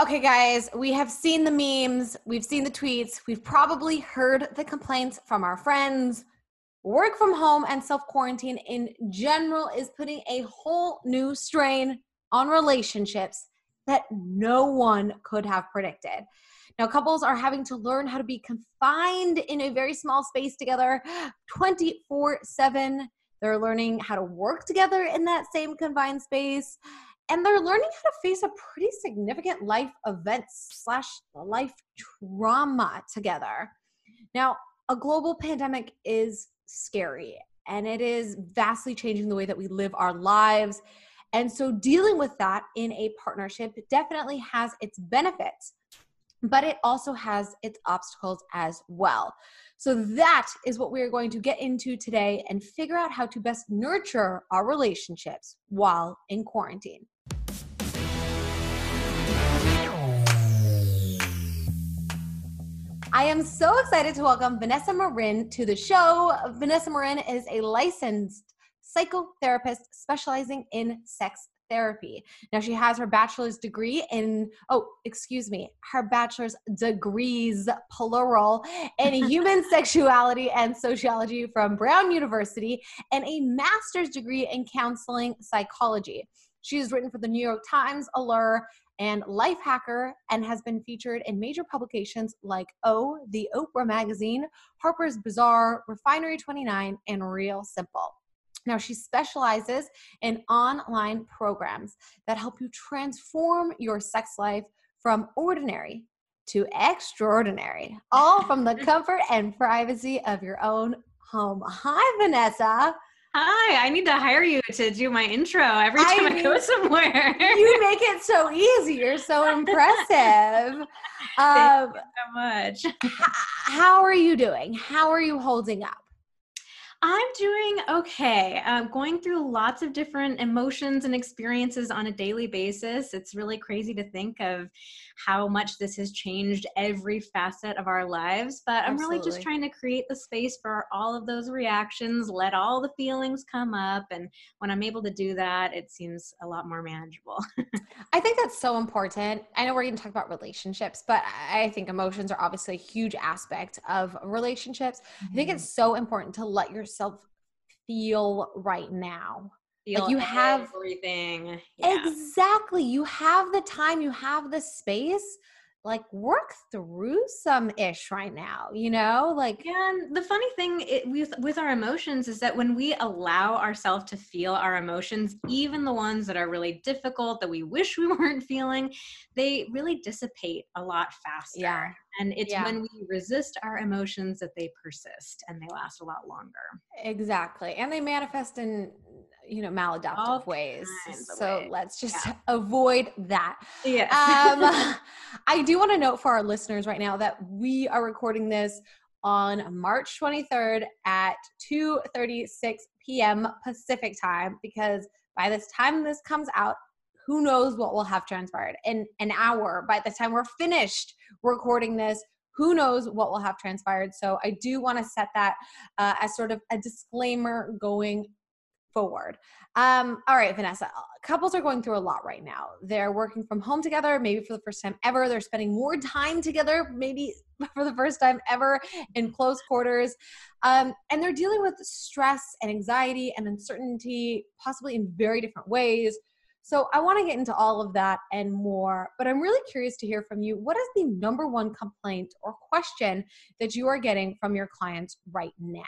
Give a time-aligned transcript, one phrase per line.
[0.00, 4.62] Okay, guys, we have seen the memes, we've seen the tweets, we've probably heard the
[4.62, 6.24] complaints from our friends.
[6.84, 11.98] Work from home and self quarantine in general is putting a whole new strain
[12.30, 13.48] on relationships
[13.88, 16.24] that no one could have predicted.
[16.78, 20.56] Now, couples are having to learn how to be confined in a very small space
[20.56, 21.02] together
[21.56, 23.08] 24 7.
[23.42, 26.78] They're learning how to work together in that same confined space
[27.30, 33.70] and they're learning how to face a pretty significant life event slash life trauma together.
[34.34, 34.56] Now
[34.88, 37.36] a global pandemic is scary
[37.66, 40.80] and it is vastly changing the way that we live our lives.
[41.34, 45.74] And so dealing with that in a partnership definitely has its benefits
[46.42, 49.34] but it also has its obstacles as well.
[49.76, 53.26] So that is what we are going to get into today and figure out how
[53.26, 57.06] to best nurture our relationships while in quarantine
[63.12, 66.36] I am so excited to welcome Vanessa Marin to the show.
[66.56, 72.22] Vanessa Marin is a licensed psychotherapist specializing in sex therapy.
[72.52, 78.64] Now, she has her bachelor's degree in, oh, excuse me, her bachelor's degrees, plural,
[78.98, 86.28] in human sexuality and sociology from Brown University and a master's degree in counseling psychology.
[86.62, 88.66] She's written for the New York Times, Allure,
[88.98, 94.44] and Lifehacker and has been featured in major publications like O, The Oprah Magazine,
[94.82, 98.14] Harper's Bazaar, Refinery 29, and Real Simple.
[98.66, 99.88] Now, she specializes
[100.20, 104.64] in online programs that help you transform your sex life
[105.00, 106.04] from ordinary
[106.48, 110.96] to extraordinary, all from the comfort and privacy of your own
[111.30, 111.62] home.
[111.66, 112.94] Hi, Vanessa.
[113.34, 116.58] Hi, I need to hire you to do my intro every time I, I go
[116.58, 117.36] somewhere.
[117.38, 118.94] you make it so easy.
[118.94, 120.86] You're so impressive.
[121.36, 122.86] Um, Thank you so much.
[123.64, 124.74] how are you doing?
[124.74, 125.96] How are you holding up?
[127.02, 128.62] I'm doing okay.
[128.64, 133.14] Uh, going through lots of different emotions and experiences on a daily basis.
[133.14, 134.68] It's really crazy to think of
[135.24, 138.62] how much this has changed every facet of our lives.
[138.64, 139.18] But I'm Absolutely.
[139.18, 142.90] really just trying to create the space for all of those reactions, let all the
[142.96, 144.06] feelings come up.
[144.10, 147.44] And when I'm able to do that, it seems a lot more manageable.
[148.12, 149.42] I think that's so important.
[149.56, 152.78] I know we're going to talk about relationships, but I think emotions are obviously a
[152.78, 155.00] huge aspect of relationships.
[155.00, 155.32] Mm-hmm.
[155.32, 155.82] I think it's mm-hmm.
[155.82, 157.26] so important to let yourself
[157.86, 159.50] feel right now.
[159.96, 161.60] Like you have everything.
[161.76, 162.06] Yeah.
[162.06, 162.82] Exactly.
[162.82, 165.38] You have the time, you have the space
[165.84, 171.08] like work through some ish right now you know like and the funny thing it,
[171.08, 175.84] with with our emotions is that when we allow ourselves to feel our emotions even
[175.84, 178.92] the ones that are really difficult that we wish we weren't feeling
[179.36, 181.86] they really dissipate a lot faster yeah
[182.20, 182.64] and it's yeah.
[182.64, 186.50] when we resist our emotions that they persist and they last a lot longer
[187.04, 188.90] exactly and they manifest in
[189.48, 190.88] you know maladaptive All ways.
[191.36, 191.68] so ways.
[191.70, 192.34] let's just yeah.
[192.48, 193.58] avoid that.
[193.84, 194.04] Yeah.
[194.04, 194.96] Um
[195.46, 198.80] i do want to note for our listeners right now that we are recording this
[199.24, 201.36] on march 23rd at
[201.68, 206.76] 2 36 p.m pacific time because by this time this comes out
[207.28, 209.84] who knows what will have transpired in an hour.
[209.86, 212.24] By the time we're finished recording this
[212.56, 214.12] who knows what will have transpired.
[214.14, 215.54] So i do want to set that
[215.98, 218.26] uh, as sort of a disclaimer going
[218.92, 219.38] forward.
[219.76, 222.70] Um, all right, Vanessa, uh, couples are going through a lot right now.
[222.82, 225.28] They're working from home together, maybe for the first time ever.
[225.28, 227.34] They're spending more time together, maybe
[227.74, 228.80] for the first time ever
[229.14, 230.14] in close quarters.
[230.62, 236.18] Um, and they're dealing with stress and anxiety and uncertainty, possibly in very different ways.
[236.62, 239.96] So I want to get into all of that and more, but I'm really curious
[239.98, 240.54] to hear from you.
[240.58, 243.24] What is the number one complaint or question
[243.58, 245.82] that you are getting from your clients right now?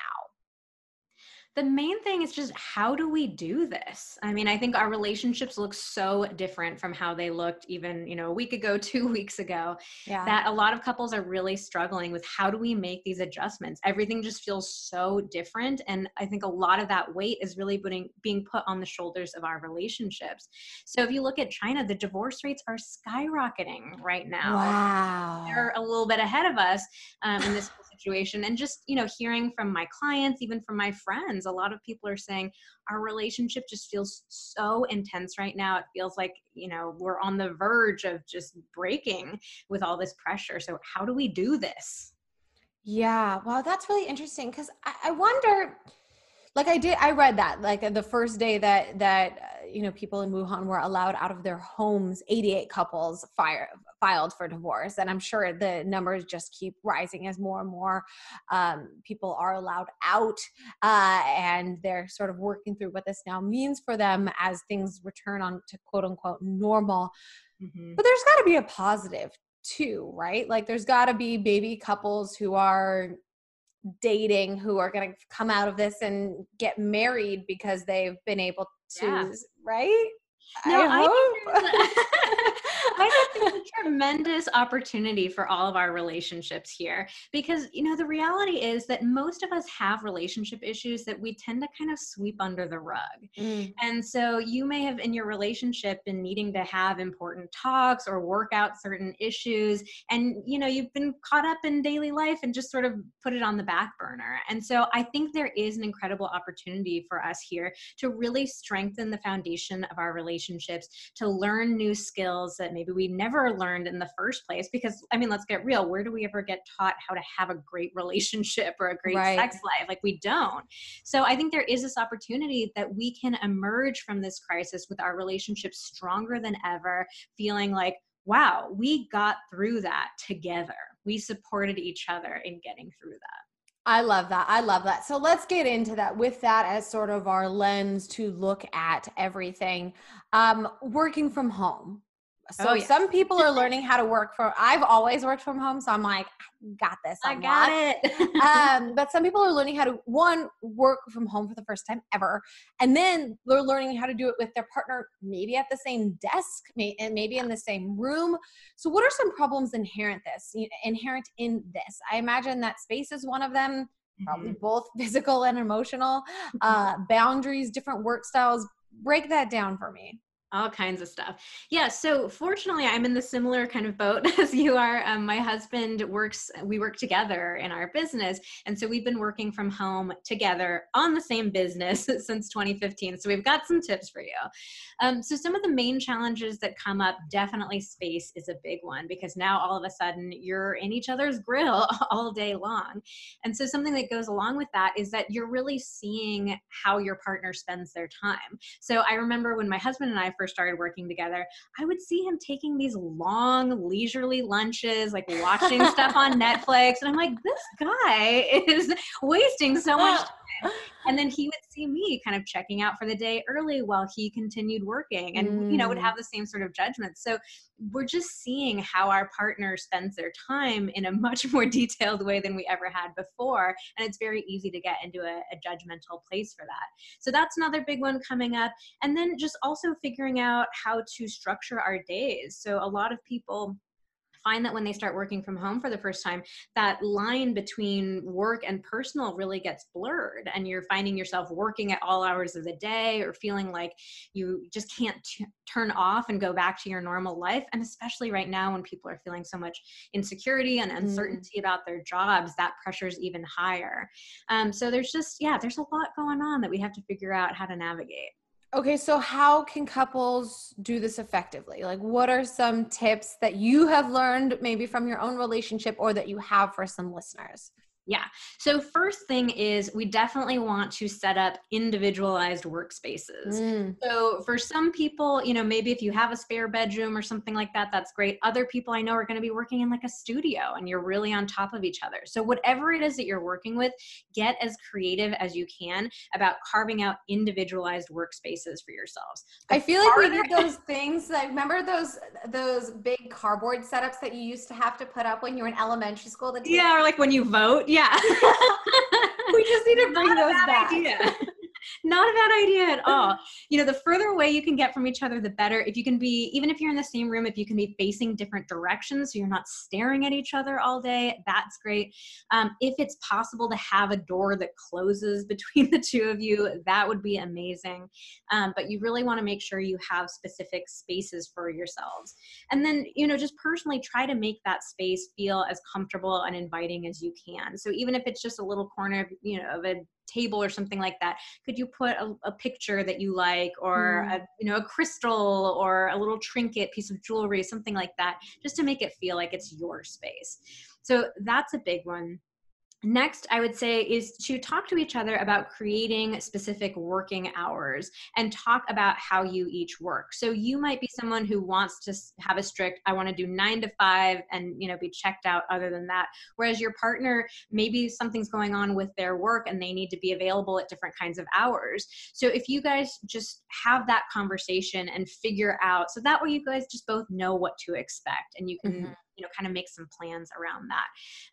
[1.57, 4.17] The main thing is just how do we do this?
[4.23, 8.15] I mean i think our relationships look so different from how they looked even you
[8.15, 10.25] know a week ago two weeks ago yeah.
[10.25, 13.81] that a lot of couples are really struggling with how do we make these adjustments.
[13.85, 17.79] Everything just feels so different and i think a lot of that weight is really
[17.79, 20.49] putting, being put on the shoulders of our relationships.
[20.85, 24.57] So if you look at china the divorce rates are skyrocketing right now.
[24.57, 25.45] Wow.
[25.47, 26.83] they're a little bit ahead of us
[27.23, 30.91] um, in this situation and just you know hearing from my clients even from my
[30.93, 32.51] friends a lot of people are saying
[32.91, 35.79] our relationship just feels so intense right now.
[35.79, 39.39] It feels like you know we're on the verge of just breaking
[39.69, 40.61] with all this pressure.
[40.61, 42.13] So how do we do this?
[42.85, 43.41] Yeah.
[43.45, 45.77] Well that's really interesting because I, I wonder
[46.57, 49.91] like i did i read that like the first day that that uh, you know
[49.93, 53.69] people in wuhan were allowed out of their homes 88 couples fire,
[54.01, 58.03] filed for divorce and i'm sure the numbers just keep rising as more and more
[58.51, 60.39] um, people are allowed out
[60.83, 65.01] uh, and they're sort of working through what this now means for them as things
[65.05, 67.11] return on to quote unquote normal
[67.63, 67.95] mm-hmm.
[67.95, 69.31] but there's got to be a positive
[69.63, 73.11] too right like there's got to be baby couples who are
[74.03, 78.41] dating who are going to come out of this and get married because they've been
[78.41, 79.31] able to yeah.
[79.65, 80.09] right
[80.67, 82.55] no, I, I hope
[83.09, 87.97] I think it's a tremendous opportunity for all of our relationships here because, you know,
[87.97, 91.91] the reality is that most of us have relationship issues that we tend to kind
[91.91, 92.99] of sweep under the rug.
[93.39, 93.73] Mm.
[93.83, 98.21] And so you may have in your relationship been needing to have important talks or
[98.21, 99.83] work out certain issues.
[100.11, 103.33] And, you know, you've been caught up in daily life and just sort of put
[103.33, 104.41] it on the back burner.
[104.49, 109.11] And so I think there is an incredible opportunity for us here to really strengthen
[109.11, 113.99] the foundation of our relationships, to learn new skills that maybe we never learned in
[113.99, 116.95] the first place because i mean let's get real where do we ever get taught
[117.07, 119.39] how to have a great relationship or a great right.
[119.39, 120.65] sex life like we don't
[121.05, 125.01] so i think there is this opportunity that we can emerge from this crisis with
[125.01, 127.07] our relationships stronger than ever
[127.37, 133.13] feeling like wow we got through that together we supported each other in getting through
[133.13, 133.51] that
[133.87, 134.47] I love that.
[134.49, 135.05] I love that.
[135.05, 139.09] So let's get into that with that as sort of our lens to look at
[139.17, 139.95] everything.
[140.33, 142.03] Um, working from home.
[142.53, 142.85] So oh, yeah.
[142.85, 144.53] some people are learning how to work from.
[144.59, 146.27] I've always worked from home, so I'm like,
[146.79, 147.19] got this.
[147.25, 148.21] i I got it.
[148.43, 151.87] um, but some people are learning how to one work from home for the first
[151.87, 152.43] time ever,
[152.81, 156.19] and then they're learning how to do it with their partner, maybe at the same
[156.21, 158.37] desk, and maybe in the same room.
[158.77, 160.55] So, what are some problems inherent this
[160.85, 161.99] inherent in this?
[162.11, 163.89] I imagine that space is one of them.
[164.25, 164.61] Probably mm-hmm.
[164.61, 166.23] both physical and emotional.
[166.61, 168.67] Uh, boundaries, different work styles.
[169.03, 170.21] Break that down for me
[170.53, 171.41] all kinds of stuff.
[171.71, 175.05] Yeah so fortunately i'm in the similar kind of boat as you are.
[175.05, 179.53] Um, my husband works we work together in our business and so we've been working
[179.53, 184.23] from home together on the same business since 2015 so we've got some tips for
[184.23, 184.29] you.
[185.01, 188.81] Um, so some of the main challenges that come up definitely space is a big
[188.83, 193.01] one because now all of a sudden you're in each other's grill all day long.
[193.45, 197.17] And so something that goes along with that is that you're really seeing how your
[197.17, 198.59] partner spends their time.
[198.81, 201.47] So i remember when my husband and i first started working together,
[201.79, 206.97] I would see him taking these long, leisurely lunches, like watching stuff on Netflix.
[207.03, 210.21] And I'm like, this guy is wasting so much
[210.63, 210.71] time.
[211.07, 214.07] And then he would see me kind of checking out for the day early while
[214.15, 215.71] he continued working and, mm.
[215.71, 216.03] you know, would mm.
[216.03, 217.17] have the same sort of judgment.
[217.17, 217.39] So
[217.93, 222.41] we're just seeing how our partner spends their time in a much more detailed way
[222.41, 223.75] than we ever had before.
[223.99, 226.87] And it's very easy to get into a, a judgmental place for that.
[227.21, 228.73] So that's another big one coming up.
[229.03, 232.59] And then just also figuring out how to structure our days.
[232.61, 233.77] So a lot of people
[234.43, 236.43] find that when they start working from home for the first time,
[236.77, 240.51] that line between work and personal really gets blurred.
[240.55, 243.93] And you're finding yourself working at all hours of the day or feeling like
[244.33, 247.65] you just can't t- turn off and go back to your normal life.
[247.73, 249.79] And especially right now when people are feeling so much
[250.15, 251.07] insecurity and mm-hmm.
[251.07, 251.61] uncertainty mm.
[251.61, 254.09] about their jobs, that pressure is even higher.
[254.49, 257.33] Um, so there's just, yeah, there's a lot going on that we have to figure
[257.33, 258.31] out how to navigate.
[258.73, 261.83] Okay, so how can couples do this effectively?
[261.83, 266.13] Like, what are some tips that you have learned maybe from your own relationship or
[266.13, 267.73] that you have for some listeners?
[268.07, 268.25] Yeah.
[268.59, 273.53] So, first thing is we definitely want to set up individualized workspaces.
[273.53, 273.97] Mm.
[274.03, 277.55] So, for some people, you know, maybe if you have a spare bedroom or something
[277.55, 278.39] like that, that's great.
[278.43, 281.05] Other people I know are going to be working in like a studio and you're
[281.05, 282.21] really on top of each other.
[282.25, 283.93] So, whatever it is that you're working with,
[284.35, 289.45] get as creative as you can about carving out individualized workspaces for yourselves.
[289.69, 291.29] The I feel like we did those things.
[291.31, 295.43] Like, remember those those big cardboard setups that you used to have to put up
[295.43, 296.57] when you were in elementary school?
[296.65, 297.89] yeah, or like when you vote.
[297.91, 298.17] Yeah.
[299.53, 300.93] We just need to bring those back.
[300.93, 301.35] Idea.
[302.05, 303.37] Not a bad idea at all.
[303.69, 305.81] You know, the further away you can get from each other, the better.
[305.81, 307.95] If you can be, even if you're in the same room, if you can be
[307.99, 312.15] facing different directions so you're not staring at each other all day, that's great.
[312.51, 316.83] Um, if it's possible to have a door that closes between the two of you,
[316.87, 318.09] that would be amazing.
[318.53, 322.35] Um, but you really want to make sure you have specific spaces for yourselves.
[322.71, 326.57] And then, you know, just personally try to make that space feel as comfortable and
[326.57, 327.77] inviting as you can.
[327.77, 330.99] So even if it's just a little corner, you know, of a table or something
[330.99, 334.37] like that could you put a, a picture that you like or mm.
[334.37, 338.39] a, you know a crystal or a little trinket piece of jewelry something like that
[338.63, 340.59] just to make it feel like it's your space
[341.03, 342.39] so that's a big one
[343.03, 348.11] Next, I would say is to talk to each other about creating specific working hours
[348.37, 350.35] and talk about how you each work.
[350.35, 353.47] So you might be someone who wants to have a strict, I want to do
[353.47, 356.27] nine to five and, you know, be checked out other than that.
[356.57, 360.33] Whereas your partner, maybe something's going on with their work and they need to be
[360.33, 362.07] available at different kinds of hours.
[362.35, 366.65] So if you guys just have that conversation and figure out, so that way you
[366.65, 369.73] guys just both know what to expect and you can, mm-hmm you know kind of
[369.73, 371.07] make some plans around that.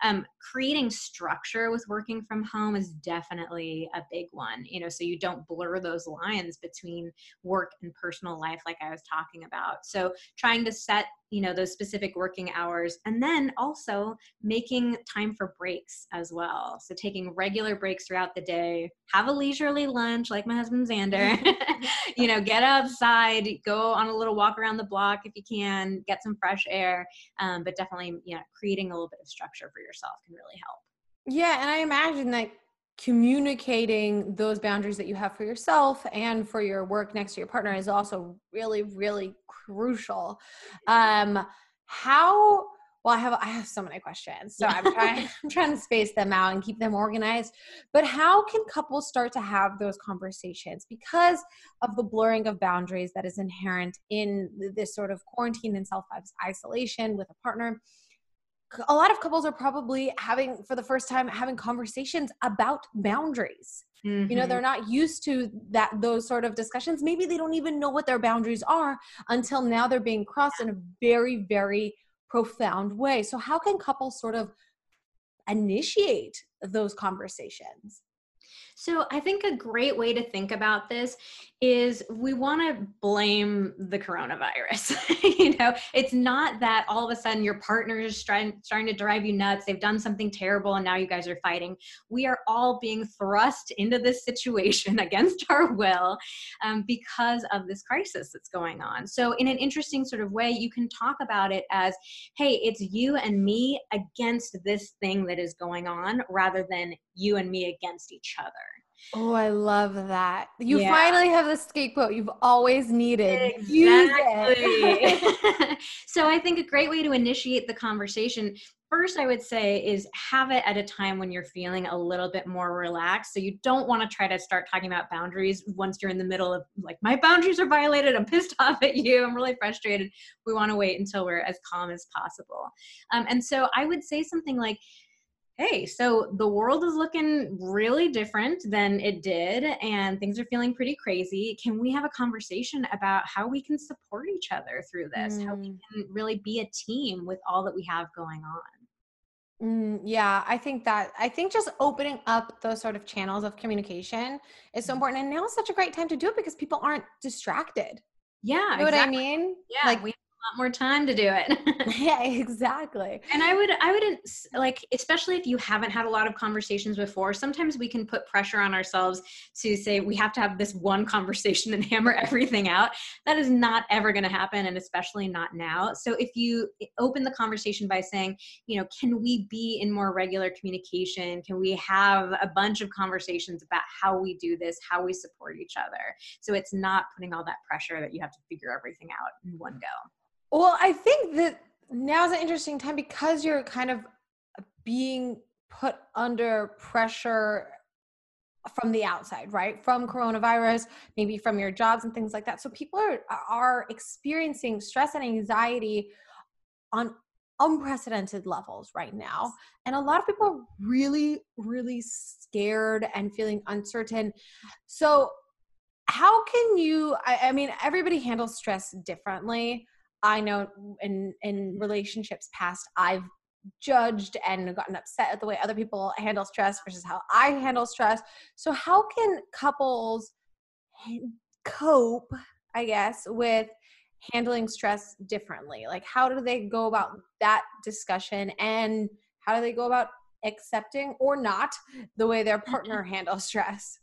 [0.08, 5.04] Um, creating structure with working from home is definitely a big one you know so
[5.04, 7.12] you don't blur those lines between
[7.44, 9.86] work and personal life like i was talking about.
[9.86, 15.34] So trying to set you know those specific working hours and then also making time
[15.34, 16.80] for breaks as well.
[16.80, 21.38] So taking regular breaks throughout the day have a leisurely lunch like my husband xander
[22.18, 26.04] you know get outside go on a little walk around the block if you can
[26.08, 27.08] get some fresh air
[27.40, 30.60] um, but definitely you know creating a little bit of structure for yourself can really
[30.66, 30.80] help.
[31.28, 32.50] Yeah and i imagine that
[32.98, 37.48] communicating those boundaries that you have for yourself and for your work next to your
[37.48, 40.40] partner is also really really crucial.
[40.88, 41.46] Um
[41.86, 42.66] how
[43.06, 46.14] well i have i have so many questions so i'm trying i'm trying to space
[46.14, 47.54] them out and keep them organized.
[47.94, 51.40] But how can couples start to have those conversations because
[51.82, 56.06] of the blurring of boundaries that is inherent in this sort of quarantine and self
[56.46, 57.82] isolation with a partner
[58.88, 63.86] a lot of couples are probably having for the first time having conversations about boundaries
[64.06, 64.30] mm-hmm.
[64.30, 64.82] you know they're mm-hmm.
[64.82, 68.20] not used to that those sort of discussions maybe they don't even know what their
[68.20, 68.98] boundaries are
[69.30, 71.94] until now they're being crossed in a very very
[72.30, 74.54] profound way so how can couples sort of
[75.50, 78.02] initiate those conversations
[78.80, 81.18] so I think a great way to think about this
[81.62, 84.96] is we want to blame the coronavirus.
[85.40, 88.94] you know, it's not that all of a sudden your partner is trying, starting to
[88.94, 89.66] drive you nuts.
[89.66, 91.76] They've done something terrible and now you guys are fighting.
[92.10, 96.20] We are all being thrust into this situation against our will
[96.64, 99.08] um, because of this crisis that's going on.
[99.08, 101.96] So, in an interesting sort of way, you can talk about it as
[102.36, 107.38] hey, it's you and me against this thing that is going on rather than you
[107.38, 108.52] and me against each other.
[109.14, 110.50] Oh, I love that.
[110.60, 110.92] You yeah.
[110.92, 113.54] finally have the scapegoat you've always needed.
[113.58, 115.20] Exactly.
[116.08, 118.56] so I think a great way to initiate the conversation
[118.90, 122.32] first I would say is have it at a time when you're feeling a little
[122.32, 123.34] bit more relaxed.
[123.34, 126.24] So you don't want to try to start talking about boundaries once you're in the
[126.24, 128.16] middle of like my boundaries are violated.
[128.16, 129.24] I'm pissed off at you.
[129.24, 130.12] I'm really frustrated.
[130.46, 132.70] We want to wait until we're as calm as possible.
[133.14, 134.78] Um, and so I would say something like,
[135.58, 140.74] hey, so the world is looking really different than it did, and things are feeling
[140.74, 141.58] pretty crazy.
[141.62, 145.36] Can we have a conversation about how we can support each other through this?
[145.36, 145.46] Mm.
[145.46, 145.80] How we mm.
[145.92, 149.68] can really be a team with all that we have going on?
[149.68, 153.58] Mm, yeah, I think that I think just opening up those sort of channels of
[153.58, 154.40] communication
[154.76, 154.98] is so mm.
[154.98, 155.24] important.
[155.24, 158.00] And now is such a great time to do it because people aren't distracted.
[158.44, 158.92] Yeah, you know exactly.
[158.92, 159.56] what I mean?
[159.70, 160.14] Yeah, like we
[160.52, 161.98] lot more time to do it.
[161.98, 163.22] yeah, exactly.
[163.34, 164.20] And I would, I wouldn't
[164.54, 168.26] like, especially if you haven't had a lot of conversations before, sometimes we can put
[168.28, 169.22] pressure on ourselves
[169.62, 172.92] to say we have to have this one conversation and hammer everything out.
[173.26, 175.94] That is not ever going to happen, and especially not now.
[175.94, 180.14] So if you open the conversation by saying, you know, can we be in more
[180.14, 181.42] regular communication?
[181.42, 185.58] Can we have a bunch of conversations about how we do this, how we support
[185.58, 185.98] each other?
[186.42, 189.58] So it's not putting all that pressure that you have to figure everything out in
[189.58, 190.10] one go.
[190.58, 191.62] Well, I think that
[191.92, 194.00] now is an interesting time because you're kind of
[194.84, 197.68] being put under pressure
[198.74, 199.84] from the outside, right?
[199.84, 202.60] From coronavirus, maybe from your jobs and things like that.
[202.60, 206.10] So people are are experiencing stress and anxiety
[206.92, 207.14] on
[207.60, 209.54] unprecedented levels right now.
[209.86, 214.34] And a lot of people are really really scared and feeling uncertain.
[214.88, 215.30] So
[216.06, 219.86] how can you I, I mean everybody handles stress differently
[220.28, 220.68] I know
[221.02, 223.24] in in relationships past I've
[223.82, 227.86] judged and gotten upset at the way other people handle stress versus how I handle
[227.86, 228.22] stress.
[228.56, 230.34] So how can couples
[231.64, 232.32] cope,
[232.76, 233.70] I guess, with
[234.34, 235.86] handling stress differently?
[235.88, 240.10] Like how do they go about that discussion and how do they go about
[240.44, 241.74] accepting or not
[242.18, 242.72] the way their mm-hmm.
[242.72, 244.00] partner handles stress?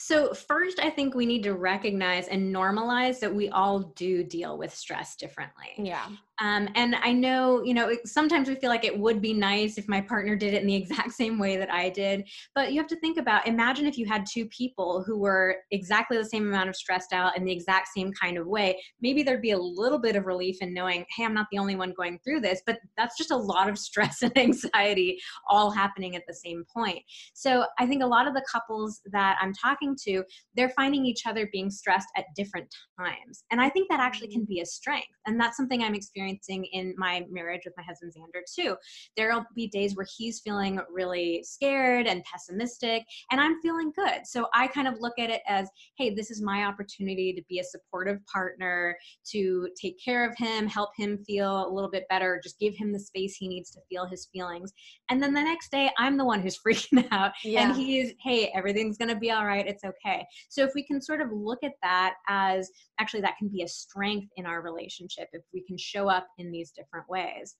[0.00, 4.56] So, first, I think we need to recognize and normalize that we all do deal
[4.56, 5.70] with stress differently.
[5.76, 6.06] Yeah.
[6.40, 9.88] Um, and I know, you know, sometimes we feel like it would be nice if
[9.88, 12.28] my partner did it in the exact same way that I did.
[12.54, 16.16] But you have to think about imagine if you had two people who were exactly
[16.16, 18.80] the same amount of stressed out in the exact same kind of way.
[19.00, 21.76] Maybe there'd be a little bit of relief in knowing, hey, I'm not the only
[21.76, 22.62] one going through this.
[22.66, 25.18] But that's just a lot of stress and anxiety
[25.48, 27.00] all happening at the same point.
[27.34, 30.22] So I think a lot of the couples that I'm talking to,
[30.54, 33.44] they're finding each other being stressed at different times.
[33.50, 35.08] And I think that actually can be a strength.
[35.26, 36.27] And that's something I'm experiencing
[36.72, 38.76] in my marriage with my husband Xander too.
[39.16, 44.26] There'll be days where he's feeling really scared and pessimistic, and I'm feeling good.
[44.26, 47.60] So I kind of look at it as, hey, this is my opportunity to be
[47.60, 48.96] a supportive partner,
[49.32, 52.92] to take care of him, help him feel a little bit better, just give him
[52.92, 54.72] the space he needs to feel his feelings.
[55.10, 57.32] And then the next day, I'm the one who's freaking out.
[57.44, 57.68] Yeah.
[57.68, 59.66] And he's, hey, everything's going to be all right.
[59.66, 60.26] It's okay.
[60.48, 62.70] So if we can sort of look at that as
[63.00, 66.50] actually that can be a strength in our relationship, if we can show up in
[66.50, 67.56] these different ways.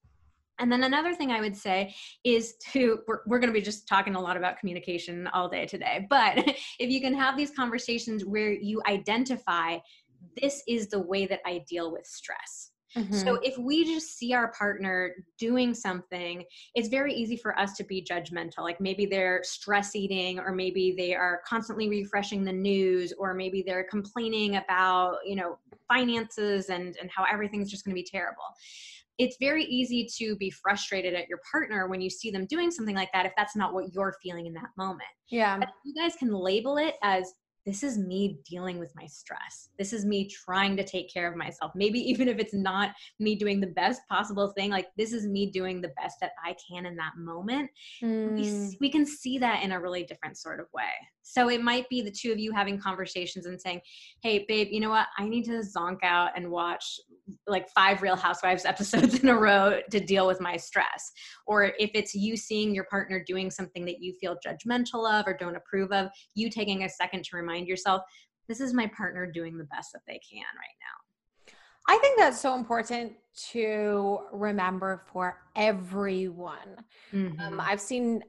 [0.59, 3.87] And then another thing I would say is to, we're, we're going to be just
[3.87, 6.39] talking a lot about communication all day today, but
[6.79, 9.79] if you can have these conversations where you identify
[10.41, 12.68] this is the way that I deal with stress.
[12.97, 13.15] Mm-hmm.
[13.15, 17.85] So if we just see our partner doing something, it's very easy for us to
[17.85, 18.61] be judgmental.
[18.61, 23.63] Like maybe they're stress eating or maybe they are constantly refreshing the news or maybe
[23.67, 28.45] they're complaining about, you know, finances and and how everything's just going to be terrible
[29.19, 32.95] it's very easy to be frustrated at your partner when you see them doing something
[32.95, 35.09] like that if that's not what you're feeling in that moment.
[35.29, 35.59] Yeah.
[35.59, 37.35] But you guys can label it as
[37.67, 39.71] this is me dealing with my stress.
[39.79, 41.73] This is me trying to take care of myself.
[41.75, 45.51] Maybe even if it's not me doing the best possible thing, like this is me
[45.51, 47.71] doing the best that I can in that moment.
[48.03, 48.35] Mm.
[48.35, 50.85] We, we can see that in a really different sort of way.
[51.29, 53.83] So it might be the two of you having conversations and saying,
[54.23, 55.09] Hey, babe, you know what?
[55.19, 56.99] I need to zonk out and watch
[57.47, 61.13] like five Real Housewives episodes in a row to deal with my stress.
[61.47, 65.37] Or if it's you seeing your partner doing something that you feel judgmental of or
[65.37, 68.03] don't approve of, you taking a second to remind yourself,
[68.49, 71.55] This is my partner doing the best that they can right now.
[71.91, 73.13] I think that's so important
[73.51, 76.57] to remember for everyone.
[77.13, 77.41] Um, mm-hmm.
[77.41, 78.23] Um, I've seen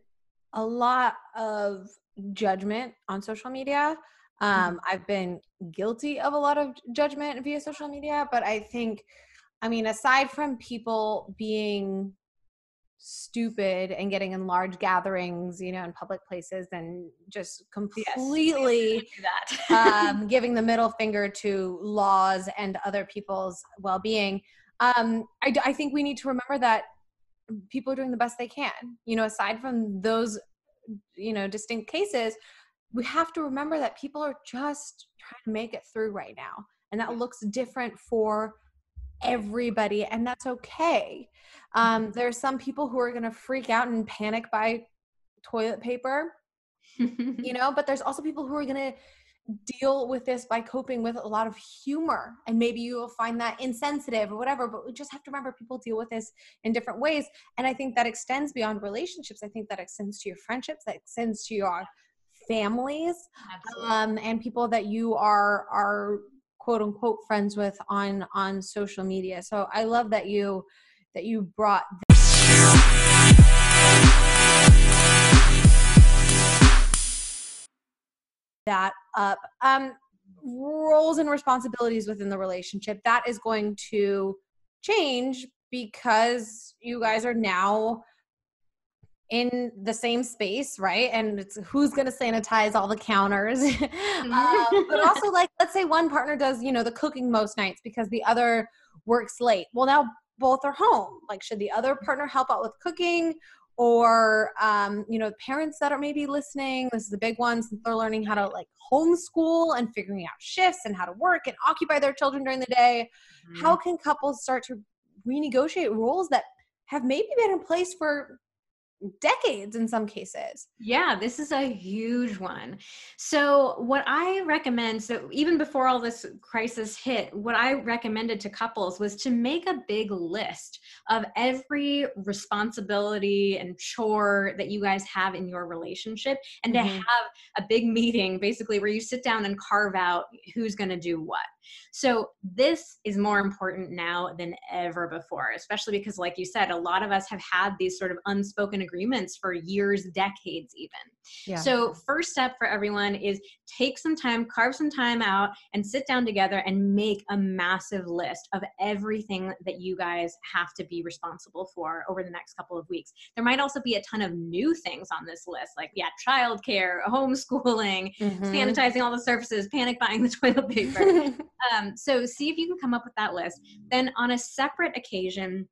[0.53, 1.89] a lot of
[2.33, 3.95] judgment on social media.
[4.41, 4.69] Mm-hmm.
[4.69, 5.39] Um, I've been
[5.71, 9.03] guilty of a lot of judgment via social media, but I think,
[9.61, 12.13] I mean, aside from people being
[12.99, 19.69] stupid and getting in large gatherings, you know, in public places and just completely yes,
[19.69, 24.41] um, giving the middle finger to laws and other people's well being.
[24.81, 26.83] Um, I, I think we need to remember that
[27.69, 28.71] people are doing the best they can.
[29.05, 30.37] You know, aside from those
[31.15, 32.35] you know distinct cases
[32.93, 36.65] we have to remember that people are just trying to make it through right now
[36.91, 38.55] and that looks different for
[39.23, 41.27] everybody and that's okay
[41.75, 42.11] um, mm-hmm.
[42.13, 44.81] there are some people who are going to freak out and panic by
[45.43, 46.33] toilet paper
[46.97, 48.93] you know but there's also people who are going to
[49.79, 53.39] deal with this by coping with a lot of humor and maybe you will find
[53.39, 56.31] that insensitive or whatever but we just have to remember people deal with this
[56.63, 57.25] in different ways
[57.57, 59.41] and i think that extends beyond relationships.
[59.43, 61.83] I think that extends to your friendships that extends to your
[62.47, 63.15] families
[63.83, 66.19] um, and people that you are are
[66.57, 69.41] quote unquote friends with on on social media.
[69.41, 70.65] So i love that you
[71.15, 71.85] that you brought
[78.65, 79.39] that up.
[79.61, 79.93] Um,
[80.43, 84.35] roles and responsibilities within the relationship that is going to
[84.81, 88.03] change because you guys are now
[89.29, 91.09] in the same space, right?
[91.13, 93.59] And it's who's going to sanitize all the counters.
[94.21, 97.79] um, but also, like, let's say one partner does, you know, the cooking most nights
[97.83, 98.67] because the other
[99.05, 99.67] works late.
[99.73, 100.05] Well, now
[100.39, 101.19] both are home.
[101.29, 103.35] Like, should the other partner help out with cooking?
[103.79, 107.81] Or um, you know parents that are maybe listening this is the big one since
[107.85, 111.55] they're learning how to like homeschool and figuring out shifts and how to work and
[111.65, 113.09] occupy their children during the day
[113.49, 113.61] mm-hmm.
[113.61, 114.77] how can couples start to
[115.25, 116.43] renegotiate roles that
[116.87, 118.37] have maybe been in place for
[119.21, 120.67] decades in some cases.
[120.79, 122.77] Yeah, this is a huge one.
[123.17, 128.49] So, what I recommend, so even before all this crisis hit, what I recommended to
[128.49, 135.03] couples was to make a big list of every responsibility and chore that you guys
[135.05, 136.87] have in your relationship and mm-hmm.
[136.87, 137.25] to have
[137.57, 141.21] a big meeting basically where you sit down and carve out who's going to do
[141.21, 141.39] what.
[141.91, 146.77] So this is more important now than ever before, especially because, like you said, a
[146.77, 150.89] lot of us have had these sort of unspoken agreements for years, decades, even.
[151.45, 151.57] Yeah.
[151.57, 153.39] So, first step for everyone is
[153.77, 158.07] take some time, carve some time out, and sit down together and make a massive
[158.07, 162.77] list of everything that you guys have to be responsible for over the next couple
[162.77, 163.11] of weeks.
[163.35, 167.03] There might also be a ton of new things on this list, like, yeah, childcare,
[167.07, 168.43] homeschooling, mm-hmm.
[168.45, 170.99] sanitizing all the surfaces, panic buying the toilet paper.
[171.73, 173.61] um, so, see if you can come up with that list.
[173.91, 175.67] Then, on a separate occasion,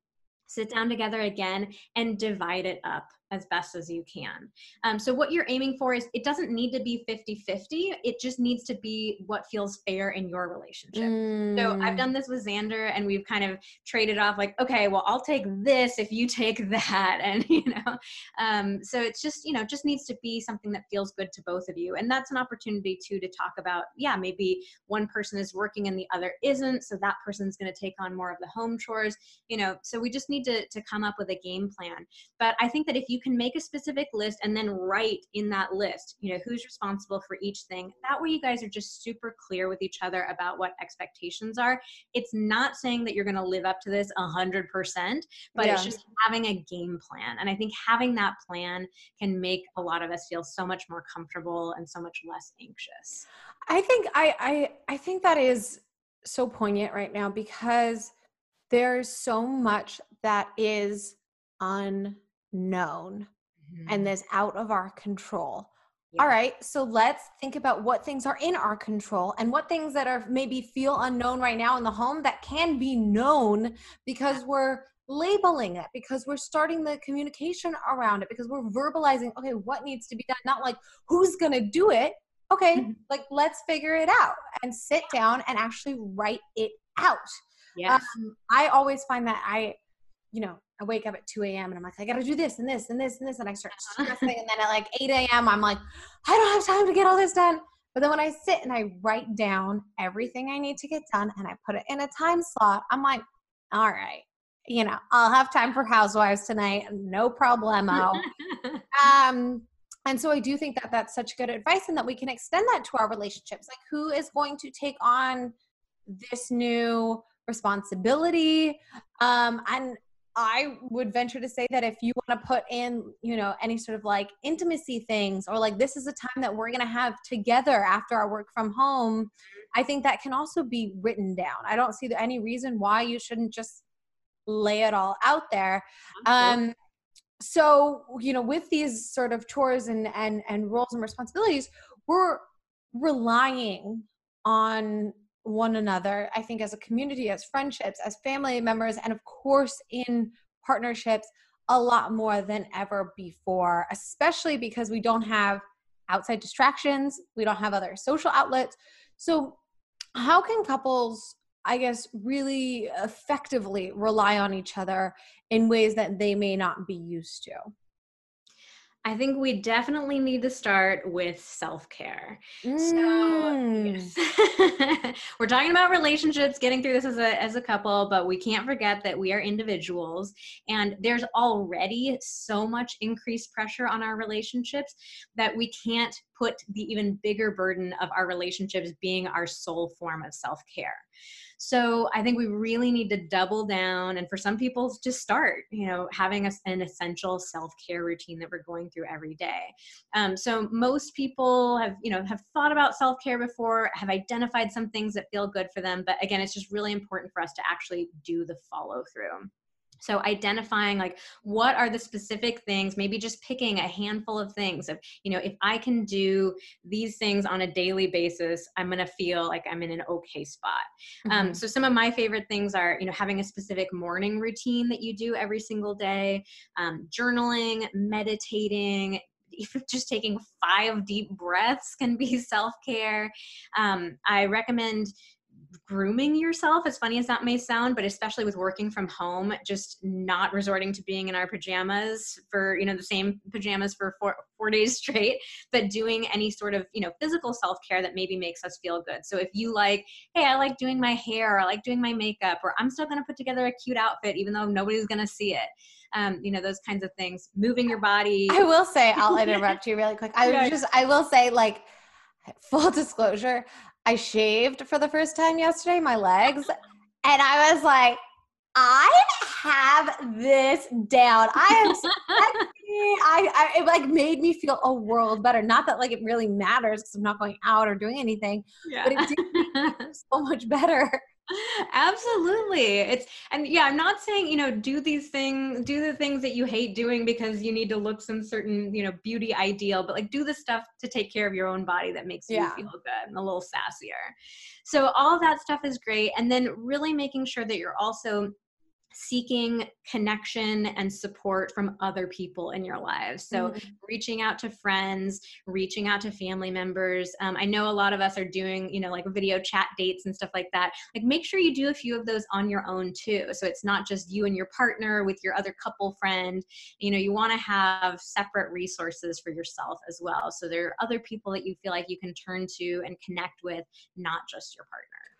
[0.47, 4.49] sit down together again and divide it up as best as you can.
[4.83, 7.95] Um, so what you're aiming for is it doesn't need to be 50-50.
[8.03, 11.03] It just needs to be what feels fair in your relationship.
[11.03, 11.57] Mm.
[11.57, 11.97] So I've mm.
[11.97, 15.43] done this with Xander and we've kind of traded off like, okay, well, I'll take
[15.63, 17.21] this if you take that.
[17.27, 17.97] And, you know,
[18.39, 21.41] um, so it's just, you know, just needs to be something that feels good to
[21.45, 21.95] both of you.
[21.95, 25.99] And that's an opportunity too, to talk about, yeah, maybe one person is working and
[25.99, 26.83] the other isn't.
[26.83, 29.17] So that person's going to take on more of the home chores,
[29.49, 32.05] you know, so we just need to, to come up with a game plan.
[32.39, 35.25] But I think that if you you can make a specific list and then write
[35.33, 37.91] in that list, you know, who's responsible for each thing.
[38.07, 41.81] That way you guys are just super clear with each other about what expectations are.
[42.13, 44.65] It's not saying that you're going to live up to this 100%,
[45.55, 45.73] but yeah.
[45.73, 47.37] it's just having a game plan.
[47.39, 50.83] And I think having that plan can make a lot of us feel so much
[50.87, 53.25] more comfortable and so much less anxious.
[53.67, 55.81] I think I I I think that is
[56.23, 58.11] so poignant right now because
[58.69, 61.15] there's so much that is
[61.59, 62.15] un
[62.57, 63.27] known
[63.73, 63.87] mm-hmm.
[63.89, 65.69] and that's out of our control.
[66.13, 66.23] Yeah.
[66.23, 69.93] All right, so let's think about what things are in our control and what things
[69.93, 74.43] that are maybe feel unknown right now in the home that can be known because
[74.45, 79.83] we're labeling it, because we're starting the communication around it, because we're verbalizing, okay, what
[79.83, 82.13] needs to be done, not like who's gonna do it.
[82.51, 82.91] Okay, mm-hmm.
[83.09, 87.17] like let's figure it out and sit down and actually write it out.
[87.75, 88.01] Yes.
[88.17, 89.75] Um, I always find that I,
[90.31, 91.71] you know, I wake up at 2 a.m.
[91.71, 93.39] and I'm like, I gotta do this and this and this and this.
[93.39, 94.29] And I start stressing.
[94.29, 95.77] and then at like 8 a.m., I'm like,
[96.27, 97.59] I don't have time to get all this done.
[97.93, 101.31] But then when I sit and I write down everything I need to get done
[101.37, 103.21] and I put it in a time slot, I'm like,
[103.71, 104.21] all right,
[104.67, 106.85] you know, I'll have time for housewives tonight.
[106.91, 108.13] No problemo.
[109.03, 109.63] um,
[110.05, 112.67] and so I do think that that's such good advice and that we can extend
[112.71, 113.67] that to our relationships.
[113.67, 115.53] Like, who is going to take on
[116.31, 118.79] this new responsibility?
[119.21, 119.97] Um, and
[120.37, 123.75] I would venture to say that if you want to put in, you know, any
[123.75, 126.85] sort of like intimacy things or like this is a time that we're going to
[126.85, 129.31] have together after our work from home,
[129.75, 131.57] I think that can also be written down.
[131.65, 133.81] I don't see any reason why you shouldn't just
[134.45, 135.83] lay it all out there.
[136.27, 136.75] Um,
[137.41, 141.69] so, you know, with these sort of chores and and and roles and responsibilities,
[142.07, 142.37] we're
[142.93, 144.03] relying
[144.45, 145.13] on
[145.47, 149.81] one another, I think, as a community, as friendships, as family members, and of course,
[149.91, 150.31] in
[150.65, 151.27] partnerships,
[151.69, 155.59] a lot more than ever before, especially because we don't have
[156.09, 158.77] outside distractions, we don't have other social outlets.
[159.17, 159.57] So,
[160.15, 165.13] how can couples, I guess, really effectively rely on each other
[165.49, 167.55] in ways that they may not be used to?
[169.07, 172.41] I think we definitely need to start with self care.
[172.65, 172.77] Mm.
[172.77, 175.15] So, yes.
[175.39, 178.65] we're talking about relationships, getting through this as a, as a couple, but we can't
[178.65, 180.33] forget that we are individuals
[180.67, 184.93] and there's already so much increased pressure on our relationships
[185.37, 190.23] that we can't put the even bigger burden of our relationships being our sole form
[190.23, 190.95] of self care.
[191.57, 195.63] So I think we really need to double down and for some people just start,
[195.71, 199.61] you know, having a, an essential self-care routine that we're going through every day.
[200.13, 204.89] Um, so most people have, you know, have thought about self-care before, have identified some
[204.91, 206.03] things that feel good for them.
[206.05, 209.49] But again, it's just really important for us to actually do the follow through.
[209.99, 214.89] So identifying like what are the specific things, maybe just picking a handful of things
[214.89, 216.55] of, you know, if I can do
[216.85, 220.45] these things on a daily basis, I'm going to feel like I'm in an okay
[220.45, 220.73] spot.
[221.25, 221.47] Um, mm-hmm.
[221.47, 224.89] Um, so some of my favorite things are, you know, having a specific morning routine
[224.89, 226.43] that you do every single day,
[226.77, 229.19] um, journaling, meditating,
[229.57, 233.31] even just taking five deep breaths can be self care.
[233.77, 235.07] Um, I recommend
[235.87, 239.97] grooming yourself as funny as that may sound but especially with working from home just
[240.03, 244.35] not resorting to being in our pajamas for you know the same pajamas for four,
[244.57, 245.37] four days straight
[245.71, 249.25] but doing any sort of you know physical self-care that maybe makes us feel good.
[249.25, 252.59] So if you like hey i like doing my hair i like doing my makeup
[252.63, 255.27] or i'm still going to put together a cute outfit even though nobody's going to
[255.27, 255.69] see it
[256.13, 257.49] um, you know those kinds of things.
[257.53, 258.47] Moving your body.
[258.49, 260.31] I will say i'll interrupt you really quick.
[260.35, 261.81] I was just i will say like
[262.69, 263.65] full disclosure
[264.07, 268.17] I shaved for the first time yesterday, my legs, and I was like,
[268.73, 269.23] I
[269.63, 271.49] have this down.
[271.53, 272.09] I am so
[273.21, 275.61] I, I it like made me feel a world better.
[275.61, 279.03] Not that like it really matters because I'm not going out or doing anything, yeah.
[279.03, 281.11] but it did make me so much better.
[281.93, 282.99] Absolutely.
[282.99, 286.55] It's and yeah, I'm not saying, you know, do these things, do the things that
[286.55, 290.15] you hate doing because you need to look some certain, you know, beauty ideal, but
[290.15, 292.69] like do the stuff to take care of your own body that makes yeah.
[292.77, 294.33] you feel good and a little sassier.
[294.83, 298.51] So all that stuff is great and then really making sure that you're also
[299.19, 303.47] seeking connection and support from other people in your lives.
[303.47, 303.89] So, mm-hmm.
[304.07, 307.31] reaching out to friends, reaching out to family members.
[307.41, 310.27] Um, I know a lot of us are doing, you know, like video chat dates
[310.27, 310.91] and stuff like that.
[311.15, 313.47] Like, make sure you do a few of those on your own too.
[313.53, 316.63] So, it's not just you and your partner with your other couple friend.
[316.99, 320.51] You know, you want to have separate resources for yourself as well.
[320.51, 323.63] So, there are other people that you feel like you can turn to and connect
[323.63, 323.83] with,
[324.15, 325.36] not just your partner.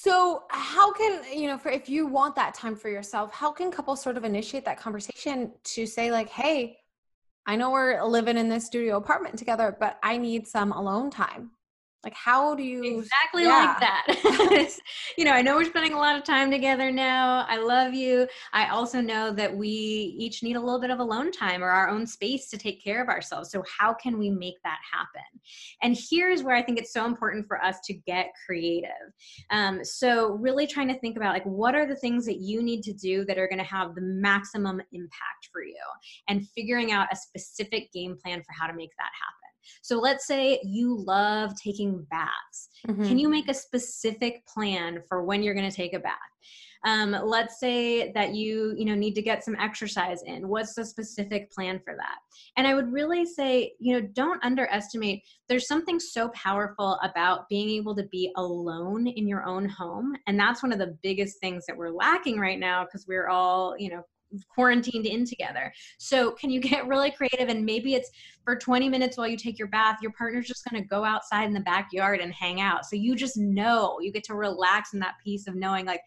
[0.00, 3.72] So, how can, you know, for if you want that time for yourself, how can
[3.72, 6.78] couples sort of initiate that conversation to say, like, hey,
[7.46, 11.50] I know we're living in this studio apartment together, but I need some alone time?
[12.04, 13.74] Like how do you exactly yeah.
[13.76, 14.78] like that
[15.18, 17.46] you know i know we're spending a lot of time together now.
[17.48, 18.26] I love you.
[18.52, 21.88] I also know that we each need a little bit of alone time or our
[21.88, 23.50] own space to take care of ourselves.
[23.50, 25.22] So how can we make that happen?
[25.82, 28.90] And here's where i think it's so important for us to get creative.
[29.50, 32.82] Um, so really trying to think about like what are the things that you need
[32.82, 35.74] to do that are going to have the maximum impact for you?
[36.28, 39.37] And figuring out a specific game plan for how to make that happen
[39.82, 42.68] so let's say you love taking baths.
[42.86, 43.04] Mm-hmm.
[43.04, 46.16] Can you make a specific plan for when you're going to take a bath?
[46.84, 50.84] Um, let's say that you you know need to get some exercise in what's the
[50.84, 52.18] specific plan for that
[52.56, 57.68] and i would really say you know don't underestimate there's something so powerful about being
[57.68, 61.66] able to be alone in your own home and that's one of the biggest things
[61.66, 64.04] that we're lacking right now because we're all you know
[64.48, 65.72] quarantined in together.
[65.98, 68.10] So can you get really creative and maybe it's
[68.44, 71.44] for 20 minutes while you take your bath, your partner's just going to go outside
[71.44, 72.86] in the backyard and hang out.
[72.86, 76.02] So you just know, you get to relax in that piece of knowing like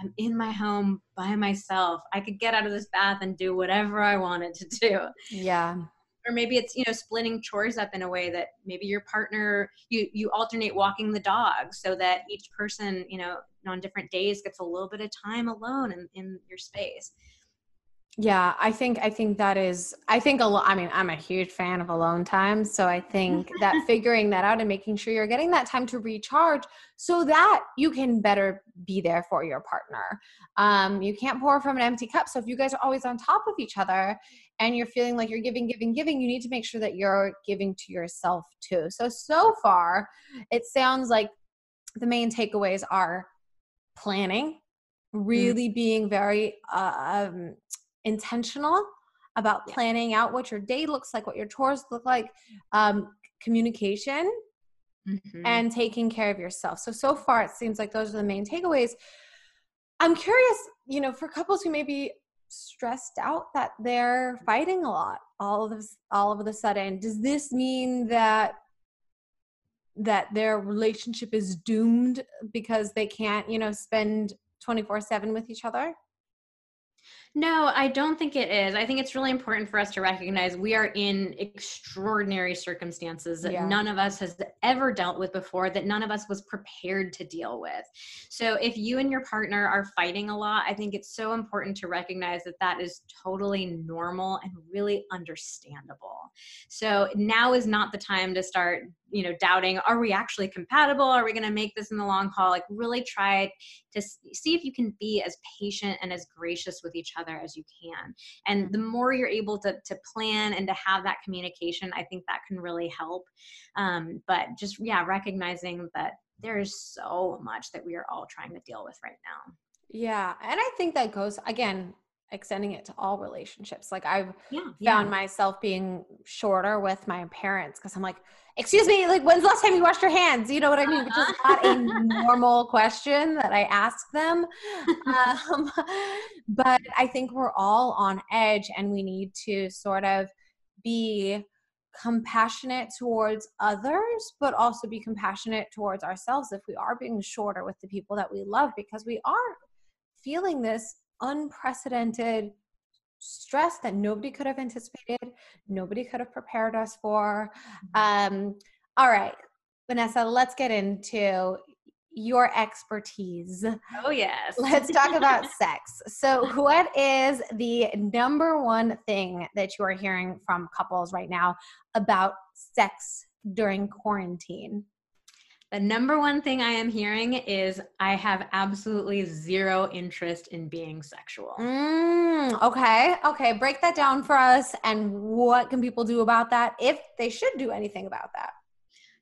[0.00, 2.02] I'm in my home by myself.
[2.12, 5.00] I could get out of this bath and do whatever I wanted to do.
[5.30, 5.76] Yeah.
[6.26, 9.70] Or maybe it's, you know, splitting chores up in a way that maybe your partner
[9.88, 14.42] you you alternate walking the dog so that each person, you know, on different days
[14.42, 17.12] gets a little bit of time alone in, in your space
[18.18, 21.16] yeah, I think I think that is I think a lot I mean, I'm a
[21.16, 25.14] huge fan of alone time, so I think that figuring that out and making sure
[25.14, 26.64] you're getting that time to recharge
[26.96, 30.20] so that you can better be there for your partner.
[30.56, 32.28] Um, you can't pour from an empty cup.
[32.28, 34.18] So if you guys are always on top of each other
[34.58, 37.32] and you're feeling like you're giving giving giving, you need to make sure that you're
[37.46, 38.86] giving to yourself too.
[38.90, 40.08] So so far,
[40.50, 41.30] it sounds like
[41.94, 43.28] the main takeaways are
[43.96, 44.58] planning,
[45.14, 45.22] mm.
[45.24, 47.54] really being very uh, um,
[48.04, 48.84] intentional
[49.36, 52.30] about planning out what your day looks like, what your chores look like,
[52.72, 53.08] um,
[53.42, 54.30] communication,
[55.08, 55.46] mm-hmm.
[55.46, 56.78] and taking care of yourself.
[56.78, 58.92] So, so far, it seems like those are the main takeaways.
[60.00, 62.12] I'm curious, you know, for couples who may be
[62.50, 67.20] stressed out that they're fighting a lot all of this all of a sudden does
[67.22, 68.54] this mean that
[69.94, 74.34] that their relationship is doomed because they can't you know spend
[74.64, 75.94] 24 7 with each other
[77.36, 78.74] no, I don't think it is.
[78.74, 83.52] I think it's really important for us to recognize we are in extraordinary circumstances that
[83.52, 83.68] yeah.
[83.68, 87.24] none of us has ever dealt with before, that none of us was prepared to
[87.24, 87.84] deal with.
[88.30, 91.76] So if you and your partner are fighting a lot, I think it's so important
[91.76, 96.32] to recognize that that is totally normal and really understandable.
[96.68, 101.04] So now is not the time to start you know doubting are we actually compatible?
[101.04, 102.50] Are we going to make this in the long haul?
[102.50, 103.50] Like really try
[103.94, 107.56] to see if you can be as patient and as gracious with each other as
[107.56, 108.14] you can.
[108.46, 112.24] And the more you're able to, to plan and to have that communication i think
[112.26, 113.24] that can really help.
[113.76, 118.52] Um, but just yeah recognizing that there is so much that we are all trying
[118.54, 119.52] to deal with right now.
[119.92, 121.94] Yeah and i think that goes again
[122.32, 123.90] extending it to all relationships.
[123.90, 125.02] Like I've yeah, found yeah.
[125.04, 128.16] myself being shorter with my parents because I'm like,
[128.56, 130.50] excuse me, like when's the last time you washed your hands?
[130.50, 131.04] You know what I mean?
[131.04, 131.74] Which is not a
[132.24, 134.46] normal question that I ask them.
[135.06, 135.70] Um,
[136.48, 140.28] but I think we're all on edge and we need to sort of
[140.84, 141.44] be
[142.00, 147.76] compassionate towards others, but also be compassionate towards ourselves if we are being shorter with
[147.80, 149.56] the people that we love because we are
[150.22, 152.52] feeling this unprecedented
[153.18, 155.32] stress that nobody could have anticipated,
[155.68, 157.50] nobody could have prepared us for.
[157.96, 158.34] Mm-hmm.
[158.36, 158.58] Um,
[158.96, 159.34] all right,
[159.88, 161.56] Vanessa, let's get into
[162.12, 163.64] your expertise.
[164.04, 164.54] Oh, yes.
[164.58, 166.02] Let's talk about sex.
[166.06, 171.56] So, what is the number one thing that you are hearing from couples right now
[171.94, 174.84] about sex during quarantine?
[175.70, 181.00] The number one thing I am hearing is I have absolutely zero interest in being
[181.00, 181.54] sexual.
[181.60, 183.14] Mm, okay.
[183.24, 183.52] Okay.
[183.52, 184.74] Break that down for us.
[184.82, 188.50] And what can people do about that if they should do anything about that?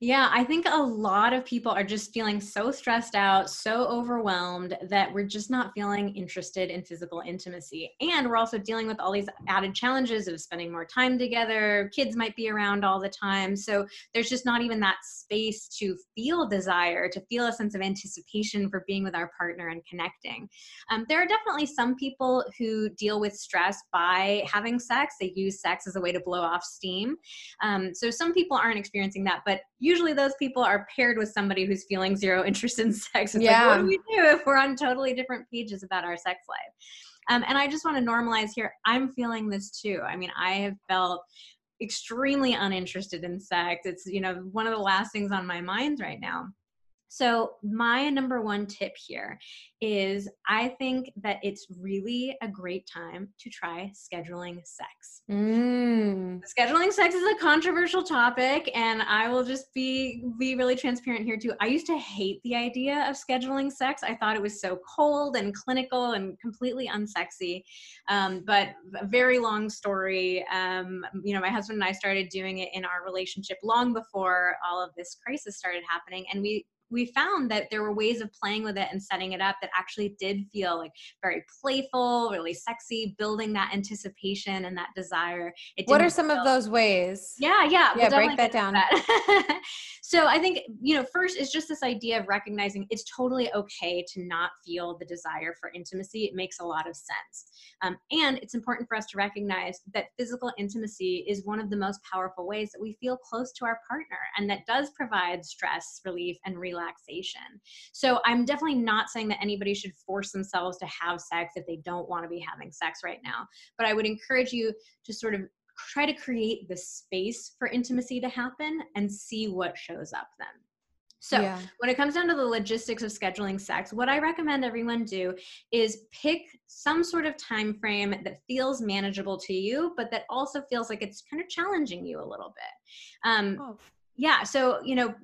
[0.00, 4.78] Yeah, I think a lot of people are just feeling so stressed out, so overwhelmed
[4.88, 7.90] that we're just not feeling interested in physical intimacy.
[8.00, 11.90] And we're also dealing with all these added challenges of spending more time together.
[11.92, 13.56] Kids might be around all the time.
[13.56, 17.80] So there's just not even that space to feel desire, to feel a sense of
[17.80, 20.48] anticipation for being with our partner and connecting.
[20.92, 25.60] Um, there are definitely some people who deal with stress by having sex, they use
[25.60, 27.16] sex as a way to blow off steam.
[27.64, 31.64] Um, so some people aren't experiencing that, but usually those people are paired with somebody
[31.64, 33.34] who's feeling zero interest in sex.
[33.34, 33.66] It's yeah.
[33.66, 36.74] like, what do we do if we're on totally different pages about our sex life?
[37.30, 38.72] Um, and I just want to normalize here.
[38.86, 40.00] I'm feeling this too.
[40.06, 41.22] I mean, I have felt
[41.82, 43.82] extremely uninterested in sex.
[43.84, 46.46] It's, you know, one of the last things on my mind right now.
[47.08, 49.38] So, my number one tip here
[49.80, 55.22] is I think that it's really a great time to try scheduling sex.
[55.30, 56.42] Mm.
[56.58, 61.38] Scheduling sex is a controversial topic, and I will just be be really transparent here
[61.38, 61.54] too.
[61.60, 64.02] I used to hate the idea of scheduling sex.
[64.02, 67.62] I thought it was so cold and clinical and completely unsexy.
[68.08, 68.68] Um, but
[69.00, 70.44] a very long story.
[70.52, 74.56] Um, you know, my husband and I started doing it in our relationship long before
[74.68, 78.30] all of this crisis started happening, and we we found that there were ways of
[78.32, 82.54] playing with it and setting it up that actually did feel like very playful, really
[82.54, 85.52] sexy, building that anticipation and that desire.
[85.86, 87.34] what are some feel, of those ways?
[87.38, 87.92] Yeah, yeah.
[87.96, 88.74] Yeah, we'll break that down.
[88.74, 89.60] That.
[90.08, 94.02] so I think, you know, first is just this idea of recognizing it's totally okay
[94.14, 96.24] to not feel the desire for intimacy.
[96.24, 97.50] It makes a lot of sense.
[97.82, 101.76] Um, and it's important for us to recognize that physical intimacy is one of the
[101.76, 106.00] most powerful ways that we feel close to our partner and that does provide stress
[106.06, 107.60] relief and relaxation relaxation.
[107.92, 111.80] So I'm definitely not saying that anybody should force themselves to have sex if they
[111.84, 113.46] don't want to be having sex right now.
[113.76, 114.72] But I would encourage you
[115.04, 115.42] to sort of
[115.92, 120.48] try to create the space for intimacy to happen and see what shows up then.
[121.20, 121.58] So, yeah.
[121.78, 125.34] when it comes down to the logistics of scheduling sex, what I recommend everyone do
[125.72, 130.62] is pick some sort of time frame that feels manageable to you, but that also
[130.70, 133.30] feels like it's kind of challenging you a little bit.
[133.30, 133.78] Um, oh
[134.18, 135.14] yeah so you know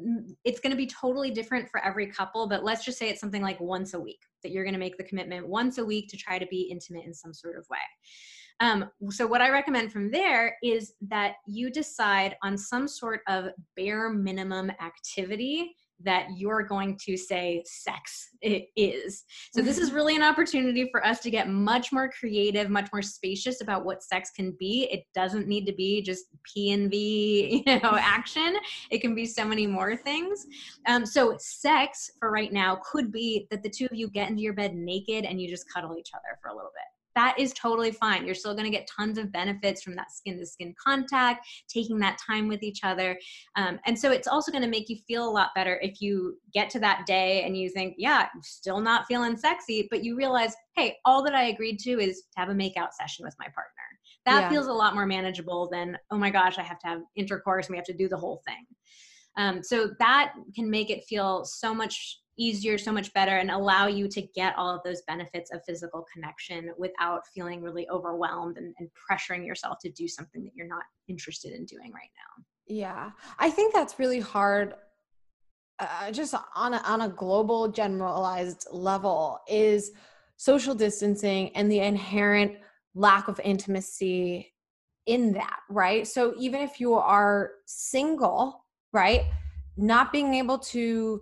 [0.45, 3.43] it's going to be totally different for every couple but let's just say it's something
[3.43, 6.17] like once a week that you're going to make the commitment once a week to
[6.17, 7.79] try to be intimate in some sort of way
[8.61, 13.47] um, so what i recommend from there is that you decide on some sort of
[13.77, 19.25] bare minimum activity that you're going to say sex it is.
[19.53, 23.03] So this is really an opportunity for us to get much more creative, much more
[23.03, 24.89] spacious about what sex can be.
[24.91, 28.57] It doesn't need to be just P and V, you know, action.
[28.91, 30.47] It can be so many more things.
[30.87, 34.43] Um, so sex for right now could be that the two of you get into
[34.43, 37.53] your bed naked and you just cuddle each other for a little bit that is
[37.53, 38.25] totally fine.
[38.27, 41.99] You're still going to get tons of benefits from that skin to skin contact, taking
[41.99, 43.19] that time with each other.
[43.57, 46.39] Um, and so it's also going to make you feel a lot better if you
[46.53, 50.17] get to that day and you think, yeah, I'm still not feeling sexy, but you
[50.17, 53.47] realize, hey, all that I agreed to is to have a makeout session with my
[53.47, 53.73] partner.
[54.27, 54.49] That yeah.
[54.51, 57.75] feels a lot more manageable than, oh my gosh, I have to have intercourse and
[57.75, 58.65] we have to do the whole thing.
[59.37, 63.87] Um, so that can make it feel so much easier, so much better, and allow
[63.87, 68.75] you to get all of those benefits of physical connection without feeling really overwhelmed and,
[68.79, 72.45] and pressuring yourself to do something that you're not interested in doing right now.
[72.67, 74.75] Yeah, I think that's really hard.
[75.79, 79.91] Uh, just on a, on a global generalized level is
[80.37, 82.53] social distancing and the inherent
[82.95, 84.53] lack of intimacy
[85.07, 89.23] in that right so even if you are single right
[89.77, 91.21] not being able to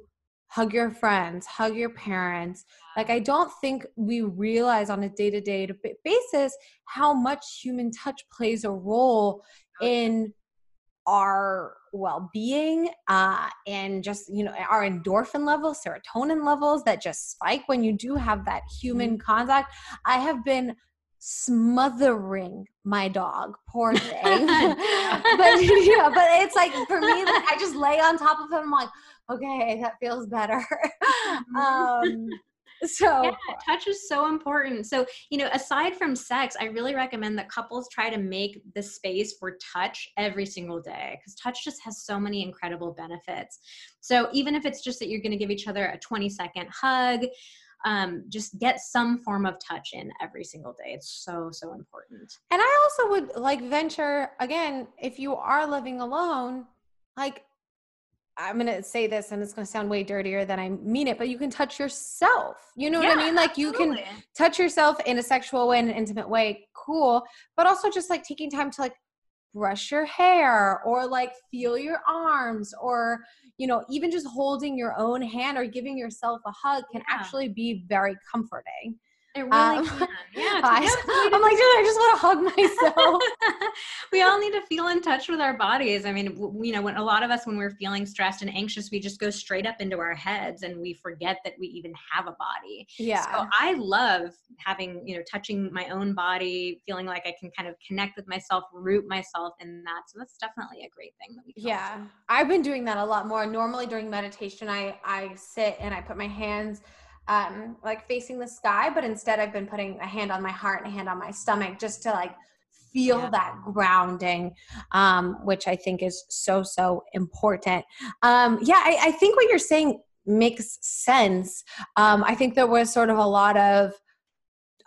[0.53, 2.67] hug your friends, hug your parents.
[2.95, 5.67] Like, I don't think we realize on a day to day
[6.05, 9.43] basis how much human touch plays a role
[9.81, 10.35] in
[11.07, 17.63] our well-being uh, and just you know our endorphin levels serotonin levels that just spike
[17.67, 19.33] when you do have that human mm-hmm.
[19.33, 19.75] contact
[20.07, 20.77] i have been
[21.19, 24.77] smothering my dog poor thing but
[25.61, 28.71] yeah but it's like for me like i just lay on top of him i'm
[28.71, 28.89] like
[29.33, 30.61] okay that feels better
[31.03, 31.57] mm-hmm.
[31.57, 32.29] um
[32.85, 33.31] So yeah,
[33.65, 34.87] touch is so important.
[34.87, 38.83] So, you know, aside from sex, I really recommend that couples try to make the
[38.83, 43.61] space for touch every single day because touch just has so many incredible benefits.
[44.01, 46.69] So, even if it's just that you're going to give each other a 20 second
[46.73, 47.21] hug,
[47.85, 50.93] um, just get some form of touch in every single day.
[50.93, 52.33] It's so, so important.
[52.51, 56.67] And I also would like venture again, if you are living alone,
[57.17, 57.45] like
[58.39, 61.07] I'm going to say this and it's going to sound way dirtier than I mean
[61.07, 62.57] it, but you can touch yourself.
[62.77, 63.35] You know yeah, what I mean?
[63.35, 63.99] Like you can
[64.37, 66.67] touch yourself in a sexual way, in an intimate way.
[66.75, 67.23] Cool.
[67.57, 68.95] But also just like taking time to like
[69.55, 73.21] brush your hair or like feel your arms or,
[73.59, 77.15] you know, even just holding your own hand or giving yourself a hug can yeah.
[77.15, 78.97] actually be very comforting.
[79.35, 80.09] It really um, can.
[80.35, 80.61] Yeah.
[80.63, 83.23] I, am like, dude, I just want to hug myself.
[84.13, 86.05] we all need to feel in touch with our bodies.
[86.05, 88.91] I mean, you know, when a lot of us, when we're feeling stressed and anxious,
[88.91, 92.27] we just go straight up into our heads and we forget that we even have
[92.27, 92.87] a body.
[92.99, 93.25] Yeah.
[93.25, 97.69] So I love having, you know, touching my own body, feeling like I can kind
[97.69, 100.03] of connect with myself, root myself in that.
[100.09, 101.93] So that's definitely a great thing that we Yeah.
[101.93, 102.11] Also.
[102.29, 103.47] I've been doing that a lot more.
[103.47, 106.83] Normally during meditation, I, I sit and I put my hands
[107.29, 110.85] um, like facing the sky, but instead I've been putting a hand on my heart
[110.85, 112.35] and a hand on my stomach just to like
[112.93, 113.31] feel yeah.
[113.31, 114.55] that grounding,
[114.93, 117.85] um, which I think is so, so important.
[118.23, 121.65] Um, yeah, I, I, think what you're saying makes sense.
[121.97, 123.93] Um, I think there was sort of a lot of,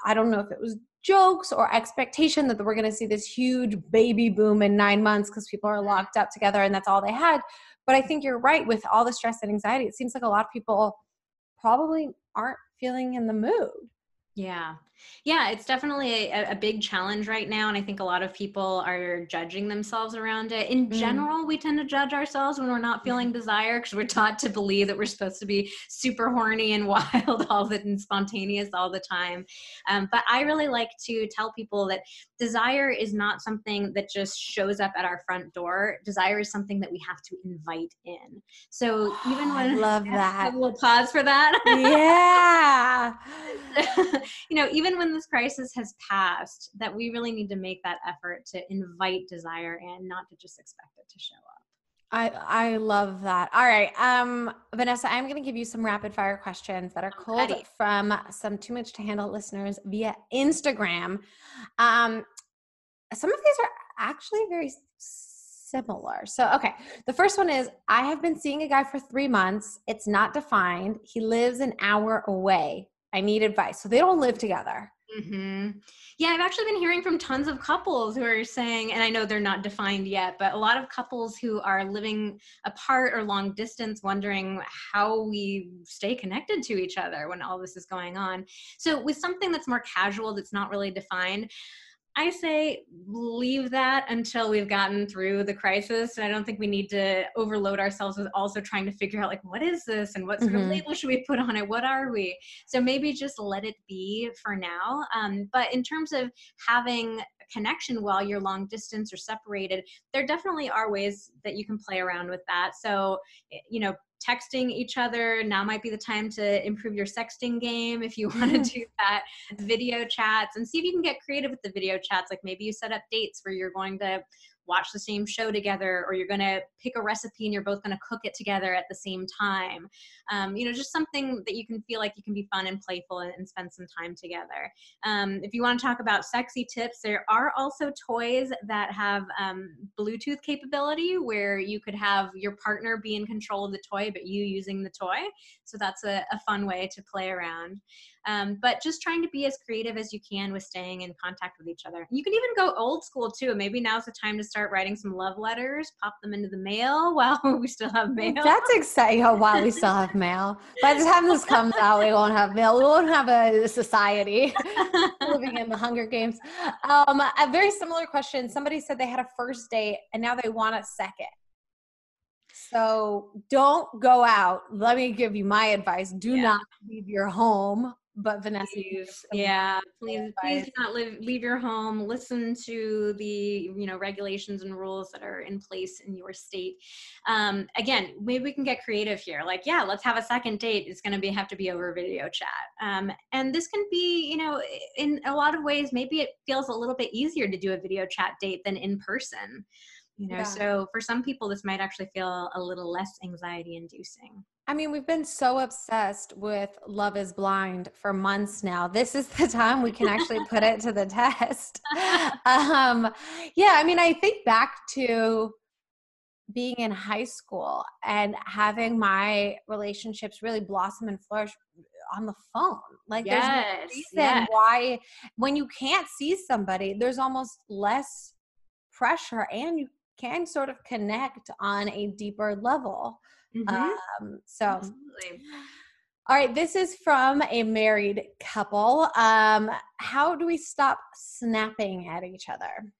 [0.05, 3.25] I don't know if it was jokes or expectation that we're going to see this
[3.25, 7.01] huge baby boom in nine months because people are locked up together and that's all
[7.01, 7.41] they had.
[7.85, 9.85] But I think you're right with all the stress and anxiety.
[9.85, 10.95] It seems like a lot of people
[11.59, 13.71] probably aren't feeling in the mood.
[14.35, 14.75] Yeah.
[15.23, 17.67] Yeah, it's definitely a, a, big challenge right now.
[17.67, 20.69] And I think a lot of people are judging themselves around it.
[20.69, 20.93] In mm.
[20.93, 23.39] general, we tend to judge ourselves when we're not feeling mm-hmm.
[23.39, 27.47] desire because we're taught to believe that we're supposed to be super horny and wild
[27.49, 29.45] all the and spontaneous all the time.
[29.89, 32.01] Um, but I really like to tell people that
[32.39, 35.97] desire is not something that just shows up at our front door.
[36.05, 38.41] Desire is something that we have to invite in.
[38.69, 40.51] So even when I love that.
[40.53, 41.59] We'll pause for that.
[41.65, 43.13] Yeah.
[44.49, 47.97] you know, even when this crisis has passed, that we really need to make that
[48.07, 51.61] effort to invite desire in, not to just expect it to show up.
[52.11, 53.49] I I love that.
[53.53, 57.11] All right, um, Vanessa, I'm going to give you some rapid fire questions that are
[57.11, 61.19] called from some too much to handle listeners via Instagram.
[61.79, 62.25] Um,
[63.13, 63.69] some of these are
[63.99, 66.25] actually very similar.
[66.25, 66.73] So, okay,
[67.07, 69.79] the first one is I have been seeing a guy for three months.
[69.87, 70.99] It's not defined.
[71.03, 72.89] He lives an hour away.
[73.15, 73.81] I need advice.
[73.81, 74.91] So they don't live together.
[75.17, 75.69] Mm-hmm.
[76.17, 79.25] Yeah, I've actually been hearing from tons of couples who are saying, and I know
[79.25, 83.53] they're not defined yet, but a lot of couples who are living apart or long
[83.53, 84.61] distance wondering
[84.91, 88.45] how we stay connected to each other when all this is going on.
[88.77, 91.49] So, with something that's more casual, that's not really defined,
[92.17, 96.17] I say leave that until we've gotten through the crisis.
[96.17, 99.29] And I don't think we need to overload ourselves with also trying to figure out
[99.29, 100.61] like what is this and what sort mm-hmm.
[100.61, 101.67] of label should we put on it?
[101.67, 102.37] What are we?
[102.67, 105.03] So maybe just let it be for now.
[105.13, 106.31] Um, but in terms of
[106.67, 111.77] having connection while you're long distance or separated, there definitely are ways that you can
[111.77, 112.71] play around with that.
[112.81, 113.17] So,
[113.51, 113.93] eh, you know,
[114.27, 115.43] texting each other.
[115.43, 118.85] Now might be the time to improve your sexting game if you want to do
[118.97, 119.23] that
[119.59, 122.31] video chats and see if you can get creative with the video chats.
[122.31, 124.23] Like maybe you set up dates where you're going to
[124.67, 127.83] watch the same show together or you're going to pick a recipe and you're both
[127.83, 129.87] going to cook it together at the same time.
[130.31, 132.81] Um, you know just something that you can feel like you can be fun and
[132.81, 134.71] playful and, and spend some time together.
[135.03, 139.23] Um, if you want to talk about sexy tips there are also toys that have
[139.39, 144.09] um, bluetooth capability where you could have your partner be in control of the toy
[144.11, 145.19] but you using the toy.
[145.63, 147.81] So that's a, a fun way to play around
[148.27, 151.57] um, but just trying to be as creative as you can with staying in contact
[151.59, 152.07] with each other.
[152.09, 153.53] You can even go old school too.
[153.53, 157.13] Maybe now's the time to start writing some love letters, pop them into the mail
[157.15, 158.33] while we still have mail.
[158.43, 159.23] That's exciting.
[159.23, 160.59] Oh, while we still have mail.
[160.81, 162.77] By the time this comes out, we won't have mail.
[162.77, 164.53] We won't have a society
[165.21, 166.37] living in the Hunger Games.
[166.83, 168.49] Um, a very similar question.
[168.49, 171.27] Somebody said they had a first date and now they want a second.
[172.71, 174.63] So don't go out.
[174.71, 176.11] Let me give you my advice.
[176.11, 176.41] Do yeah.
[176.41, 181.57] not leave your home but Vanessa, please, yeah, please, please do not live, leave your
[181.57, 181.99] home.
[181.99, 186.75] Listen to the you know regulations and rules that are in place in your state.
[187.27, 189.41] Um, again, maybe we can get creative here.
[189.45, 190.85] Like, yeah, let's have a second date.
[190.87, 192.47] It's going to be have to be over video chat,
[192.81, 194.61] um, and this can be you know
[194.97, 197.77] in a lot of ways maybe it feels a little bit easier to do a
[197.77, 199.65] video chat date than in person.
[200.17, 200.43] You know, yeah.
[200.43, 204.45] so for some people, this might actually feel a little less anxiety inducing.
[204.67, 208.87] I mean, we've been so obsessed with Love is Blind for months now.
[208.87, 211.81] This is the time we can actually put it to the test.
[212.45, 213.13] Um,
[213.55, 215.51] yeah, I mean, I think back to
[216.53, 221.51] being in high school and having my relationships really blossom and flourish
[222.15, 222.79] on the phone.
[223.07, 224.47] Like yes, there's no reason yes.
[224.49, 224.99] why
[225.37, 228.33] when you can't see somebody, there's almost less
[228.91, 229.87] pressure and you
[230.19, 233.19] can sort of connect on a deeper level.
[233.55, 233.75] Mm-hmm.
[233.75, 235.41] Um, so Absolutely.
[236.27, 239.07] All right, this is from a married couple.
[239.15, 242.91] Um, how do we stop snapping at each other?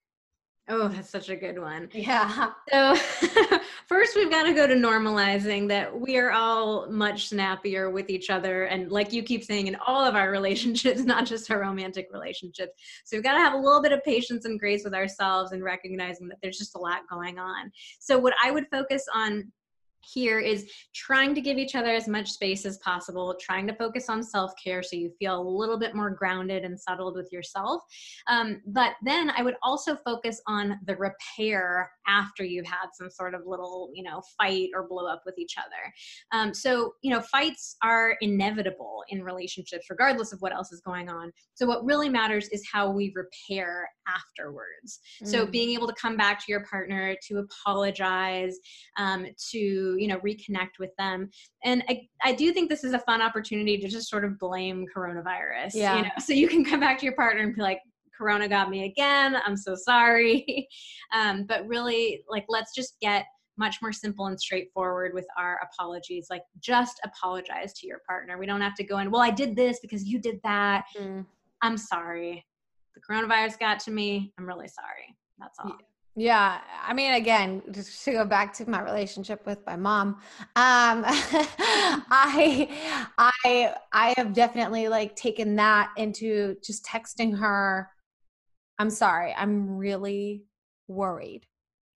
[0.68, 1.90] Oh, that's such a good one.
[1.94, 2.52] Yeah.
[2.72, 2.96] So,
[3.88, 8.30] first, we've got to go to normalizing that we are all much snappier with each
[8.30, 8.64] other.
[8.64, 12.74] And, like you keep saying, in all of our relationships, not just our romantic relationships.
[13.06, 15.64] So, we've got to have a little bit of patience and grace with ourselves and
[15.64, 17.72] recognizing that there's just a lot going on.
[18.00, 19.52] So, what I would focus on
[20.14, 24.10] here is trying to give each other as much space as possible, trying to focus
[24.10, 27.82] on self care so you feel a little bit more grounded and settled with yourself.
[28.28, 33.34] Um, but then I would also focus on the repair after you've had some sort
[33.34, 35.94] of little, you know, fight or blow up with each other.
[36.32, 41.10] Um, so, you know, fights are inevitable in relationships, regardless of what else is going
[41.10, 41.32] on.
[41.56, 45.00] So, what really matters is how we repair afterwards.
[45.24, 45.28] Mm.
[45.28, 48.58] So, being able to come back to your partner to apologize,
[48.98, 51.30] um, to you know reconnect with them.
[51.64, 54.86] And I, I do think this is a fun opportunity to just sort of blame
[54.96, 55.98] coronavirus yeah.
[55.98, 56.10] you know?
[56.20, 57.80] So you can come back to your partner and be like
[58.18, 59.36] corona got me again.
[59.46, 60.68] I'm so sorry.
[61.14, 63.26] Um, but really like let's just get
[63.58, 66.28] much more simple and straightforward with our apologies.
[66.32, 68.40] Like just apologize to your partner.
[68.40, 70.86] We don't have to go in well i did this because you did that.
[71.00, 71.26] Mm.
[71.62, 72.46] i'm sorry.
[72.96, 74.34] The coronavirus got to me.
[74.38, 75.16] I'm really sorry.
[75.38, 75.70] That's all.
[75.70, 75.86] yeah.
[76.18, 81.04] Yeah, I mean, again, just to go back to my relationship with my mom, um,
[81.06, 82.70] I,
[83.18, 87.90] I, I have definitely like taken that into just texting her.
[88.80, 89.34] I'm sorry.
[89.34, 90.46] I'm really
[90.88, 91.46] worried.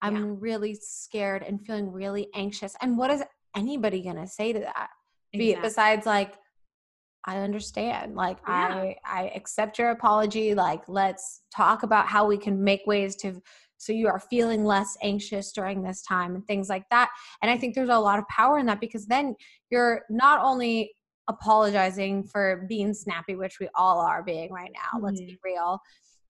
[0.01, 0.35] I'm yeah.
[0.39, 2.75] really scared and feeling really anxious.
[2.81, 3.23] And what is
[3.55, 4.89] anybody gonna say to that?
[5.31, 5.61] Exactly.
[5.61, 6.33] Besides, like,
[7.25, 8.15] I understand.
[8.15, 8.53] Like, yeah.
[8.53, 10.55] I, I accept your apology.
[10.55, 13.41] Like, let's talk about how we can make ways to
[13.79, 17.09] so you are feeling less anxious during this time and things like that
[17.41, 19.35] and i think there's a lot of power in that because then
[19.71, 20.91] you're not only
[21.27, 25.05] apologizing for being snappy which we all are being right now mm-hmm.
[25.05, 25.49] let's be mm-hmm.
[25.49, 25.79] real